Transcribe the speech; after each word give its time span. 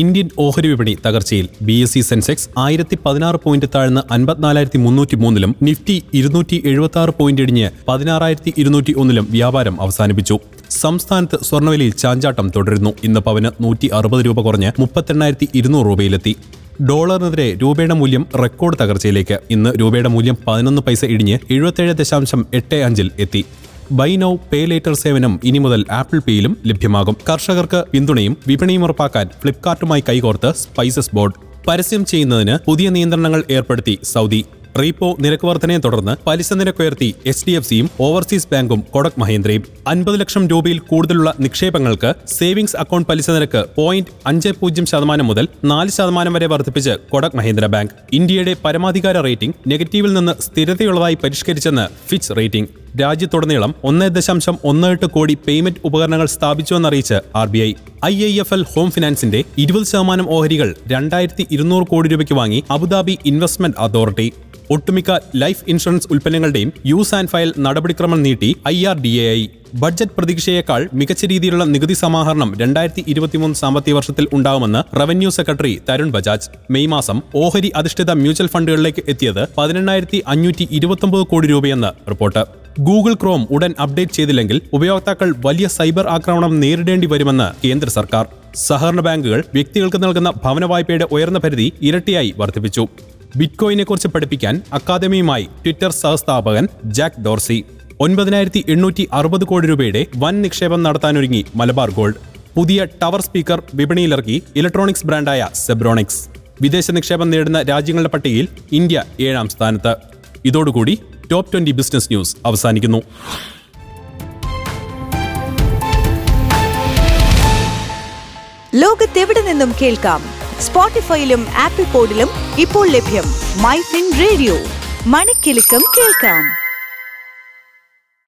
Indian 0.00 0.28
ഓഹരി 0.38 0.68
വിപണി 0.68 0.92
തകർച്ചയിൽ 1.06 1.46
ബി 1.62 1.74
എസ് 1.84 1.92
സി 1.92 2.00
സെൻസെക്സ് 2.00 2.48
ആയിരത്തി 2.58 2.96
പതിനാറ് 3.06 3.38
പോയിന്റ് 3.44 3.68
താഴ്ന്ന് 3.74 4.02
അൻപത്തിനാലായിരത്തി 4.14 4.78
മുന്നൂറ്റി 4.78 5.16
മൂന്നിലും 5.16 5.56
നിഫ്റ്റി 5.62 5.96
ഇരുന്നൂറ്റി 6.14 6.62
എഴുപത്തി 6.64 6.98
ആറ് 6.98 7.12
പോയിന്റ് 7.18 7.42
ഇടിഞ്ഞ് 7.42 7.70
പതിനാറായിരത്തി 7.88 8.52
ഇരുന്നൂറ്റി 8.56 8.92
ഒന്നിലും 8.92 9.26
വ്യാപാരം 9.30 9.76
അവസാനിപ്പിച്ചു. 9.80 10.38
സംസ്ഥാനത്ത് 10.70 11.38
സ്വർണവിലയിൽ 11.44 11.92
ചാഞ്ചാട്ടം 12.02 12.48
തുടരുന്നു. 12.56 12.92
ഇന്ന് 13.04 13.20
പവന് 13.20 13.50
നൂറ്റി 13.60 13.90
അറുപത് 13.98 14.24
രൂപ 14.26 14.40
കുറഞ്ഞ് 14.40 14.72
മുപ്പത്തെണ്ണായിരത്തി 14.80 15.48
ഇരുന്നൂറ് 15.54 15.86
രൂപയിലെത്തി. 15.86 16.34
ഡോളറിനെതിരെ 16.90 17.48
രൂപയുടെ 17.62 17.94
മൂല്യം 17.94 18.26
റെക്കോർഡ് 18.42 18.78
തകർച്ചയിലേക്ക്. 18.82 19.38
ഇന്ന് 19.50 19.70
രൂപയുടെ 19.80 20.08
മൂല്യം 20.08 20.38
പതിനൊന്ന് 20.46 20.82
പൈസ 20.82 21.04
ഇടിഞ്ഞ് 21.04 21.38
എഴുപത്തേഴ് 21.50 21.94
ദശാംശം 21.94 22.46
എട്ട് 22.54 22.78
അഞ്ചിൽ 22.88 23.10
എത്തി. 23.18 23.44
ബൈ 23.90 24.16
നൗ 24.16 24.36
പേ 24.36 24.64
ലേറ്റർ 24.64 24.94
സേവനം 24.94 25.40
ഇനി 25.44 25.58
മുതൽ 25.58 25.84
ആപ്പിൾ 25.90 26.18
പേയിലും 26.18 26.56
ലഭ്യമാകും. 26.66 27.16
കർഷകർക്ക് 27.28 27.84
പിന്തുണയും 27.92 28.36
വിപണിയും 28.46 28.84
ഉറപ്പാക്കാൻ 28.84 29.28
ഫ്ലിപ്കാർട്ടുമായി 29.42 30.04
കൈകോർത്ത് 30.08 30.54
സ്പൈസസ് 30.54 31.10
ബോർഡ്. 31.14 31.32
പരസ്യം 31.68 32.04
ചെയ്യുന്നതിന് 32.04 32.58
പുതിയ 32.66 32.88
നിയന്ത്രണങ്ങൾ 32.90 33.44
ഏർപ്പെടുത്തി 33.50 33.98
സൗദി. 34.02 34.44
റീപ്പോ 34.78 35.16
നിരക്ക് 35.20 35.46
വർധനയെ 35.46 35.78
തുടർന്ന് 35.78 36.16
പലിശ 36.26 36.52
നിരക്ക് 36.52 36.82
ഉയർത്തി 36.82 37.14
എച്ച് 37.26 37.46
ഡി 37.46 37.52
എഫ് 37.52 37.68
സിയും 37.68 37.90
ഓവർസീസ് 38.00 38.48
ബാങ്കും 38.52 38.84
കൊടക് 38.90 39.12
മഹേന്ദ്രയും. 39.18 39.62
അൻപത് 39.86 40.20
ലക്ഷം 40.20 40.48
രൂപയിൽ 40.48 40.78
കൂടുതലുള്ള 40.78 41.34
നിക്ഷേപങ്ങൾക്ക് 41.40 42.14
സേവിംഗ്സ് 42.26 42.76
അക്കൗണ്ട് 42.76 43.08
പലിശ 43.08 43.30
നിരക്ക് 43.30 43.64
പോയിന്റ് 43.76 44.10
അഞ്ച് 44.26 44.48
പൂജ്യം 44.48 44.86
ശതമാനം 44.86 45.26
മുതൽ 45.26 45.48
നാല് 45.64 45.90
ശതമാനം 45.90 46.32
വരെ 46.32 46.46
വർദ്ധിപ്പിച്ച് 46.46 46.90
കൊടക് 46.90 47.36
മഹേന്ദ്ര 47.36 47.66
ബാങ്ക്. 47.66 47.92
ഇന്ത്യയുടെ 48.12 48.56
പരമാധികാര 48.64 49.20
റേറ്റിംഗ് 49.20 49.70
നെഗറ്റീവിൽ 49.70 50.12
നിന്ന് 50.12 50.42
സ്ഥിരതയുള്ളതായി 50.42 51.14
പരിഷ്കരിച്ചെന്ന് 51.14 52.08
ഫിച്ച് 52.08 52.32
റേറ്റിംഗ്. 52.36 52.81
രാജ്യത്തുടനീളം 53.00 53.74
ഒന്ന് 53.84 54.06
ദശാംശം 54.16 54.58
ഒന്ന് 54.64 54.88
എട്ട് 54.88 55.06
കോടി 55.06 55.34
പേയ്മെന്റ് 55.46 55.80
ഉപകരണങ്ങൾ 55.84 56.26
സ്ഥാപിച്ചുവെന്നറിയിച്ച് 56.26 57.18
R 57.40 57.48
B 57.48 57.58
I 57.58 57.70
I 58.04 58.14
I 58.24 58.32
F 58.40 58.54
L 58.54 58.62
home 58.72 58.90
ഫിനാൻസിന്റെ 58.90 59.44
ഇരുപത് 59.58 59.88
ശതമാനം 59.90 60.26
ഓഹരികൾ 60.30 60.74
രണ്ടായിരത്തി 60.86 61.46
ഇരുന്നൂറ് 61.50 61.86
കോടി 61.86 62.08
രൂപയ്ക്ക് 62.12 62.34
വാങ്ങി 62.34 62.64
അബുദാബി 62.70 63.18
ഇൻവെസ്റ്റ്മെന്റ് 63.26 63.78
അതോറിറ്റി. 63.78 64.32
ഒട്ടുമിക്ക 64.70 65.10
ലൈഫ് 65.42 65.64
ഇൻഷുറൻസ് 65.68 66.08
ഉൽപ്പന്നങ്ങളുടെയും 66.10 66.72
യൂസ് 66.86 67.14
ആൻഡ് 67.14 67.28
ഫയൽ 67.28 67.50
നടപടിക്രമം 67.58 68.22
നീട്ടി 68.22 68.56
I 68.68 68.86
R 68.90 68.96
D 69.00 69.12
A 69.24 69.26
I. 69.40 69.42
Budget 69.82 70.14
പ്രതീക്ഷയേക്കാൾ 70.18 70.88
മികച്ച 71.00 71.24
രീതിയിലുള്ള 71.32 71.64
നികുതി 71.64 71.94
സമാഹരണം 71.94 72.50
രണ്ടായിരത്തി 72.62 73.04
ഇരുപത്തിമൂന്ന് 73.12 73.56
സാമ്പത്തിക 73.56 73.94
വർഷത്തിൽ 73.94 74.26
ഉണ്ടാകുമെന്ന് 74.32 74.82
revenue 75.00 75.30
secretary 75.30 75.74
Tarun 75.88 76.10
Bajaj. 76.16 76.50
May 76.70 76.90
മാസം 76.94 77.20
ഓഹരി 77.44 77.70
അധിഷ്ഠിത 77.80 78.10
മ്യൂച്വൽ 78.22 78.46
ഫണ്ടുകളിലേക്ക് 78.46 79.04
എത്തിയത് 79.08 79.42
പതിനെണ്ണായിരത്തി 79.58 80.22
അഞ്ഞൂറ്റി 80.26 80.66
കോടി 81.30 81.48
രൂപയെന്ന് 81.48 81.92
റിപ്പോർട്ട്. 82.10 82.61
ഗൂഗിൾ 82.80 83.14
ക്രോം 83.14 83.46
ഉടൻ 83.50 83.74
അപ്ഡേറ്റ് 83.80 84.12
ചെയ്തില്ലെങ്കിൽ 84.12 84.62
ഉപയോക്താക്കൾ 84.72 85.34
വലിയ 85.46 85.68
സൈബർ 85.68 86.08
ആക്രമണം 86.08 86.60
നേരിടേണ്ടി 86.60 87.06
വരുമെന്ന് 87.06 87.66
കേന്ദ്ര 87.66 87.88
സർക്കാർ. 87.88 88.26
സഹകരണ 88.54 89.00
ബാങ്കുകൾ 89.00 89.44
വ്യക്തികൾക്ക് 89.54 90.04
നൽകുന്ന 90.04 90.32
ഭവന 90.44 90.64
വായ്പയുടെ 90.64 91.06
ഉയർന്ന 91.12 91.38
പരിധി 91.38 91.72
ഇരട്ടിയായി 91.82 92.34
വർദ്ധിപ്പിച്ചു. 92.38 92.88
ബിറ്റ്കോയിനെക്കുറിച്ച് 93.36 94.08
പഠിപ്പിക്കാൻ 94.08 94.62
അക്കാദമിയുമായി 94.72 95.42
ട്വിറ്റർ 95.42 95.90
സഹസ്ഥാപകൻ 95.90 96.68
ജാക്ക് 96.84 97.20
ഡോർസി. 97.20 97.64
ഒൻപതിനായിരത്തി 98.00 98.64
എണ്ണൂറ്റി 98.68 99.08
അറുപത് 99.12 99.44
കോടി 99.44 99.66
രൂപയുടെ 99.66 100.06
വൻ 100.16 100.42
നിക്ഷേപം 100.42 100.82
നടത്താനൊരുങ്ങി 100.82 101.44
മലബാർ 101.56 101.90
ഗോൾഡ്. 101.90 102.14
പുതിയ 102.56 102.84
ടവർ 102.84 103.20
സ്പീക്കർ 103.20 103.62
വിപണിയിലിറക്കി 103.74 104.42
ഇലക്ട്രോണിക്സ് 104.56 105.06
ബ്രാൻഡായ 105.06 105.48
സെബ്രോണിക്സ്. 105.54 106.28
വിദേശ 106.62 106.90
നിക്ഷേപം 106.90 107.30
നേടുന്ന 107.30 107.62
രാജ്യങ്ങളുടെ 107.62 108.08
പട്ടികയിൽ 108.08 108.48
ഇന്ത്യ 108.72 109.04
ഏഴാം 109.20 109.48
സ്ഥാനത്ത്. 109.48 109.96
ഇതോടുകൂടി 110.44 110.98
ടോപ്പ് 111.32 111.52
ട്വന്റി 111.52 111.70
ബിസിനസ് 111.70 112.08
ന്യൂസ് 112.08 112.36
അവസാനിക്കുന്നു. 112.46 113.02
ലോകത്തെവിടെ 118.74 119.42
നിന്നും 119.42 119.74
കേൾക്കാം? 119.82 120.22
സ്പോട്ടിഫൈയിലും 120.60 121.46
ആപ്പിൾ 121.58 121.84
പോഡിലും 121.84 122.28
ഇപ്പോൾ 122.58 122.88
ലഭ്യം 122.88 123.24
മൈ 123.62 123.76
ഫിൻ 123.80 124.12
റേഡിയോ. 124.20 124.54
മണിക്കെലക്കം 125.06 125.82
കേൾക്കാം. 125.98 126.61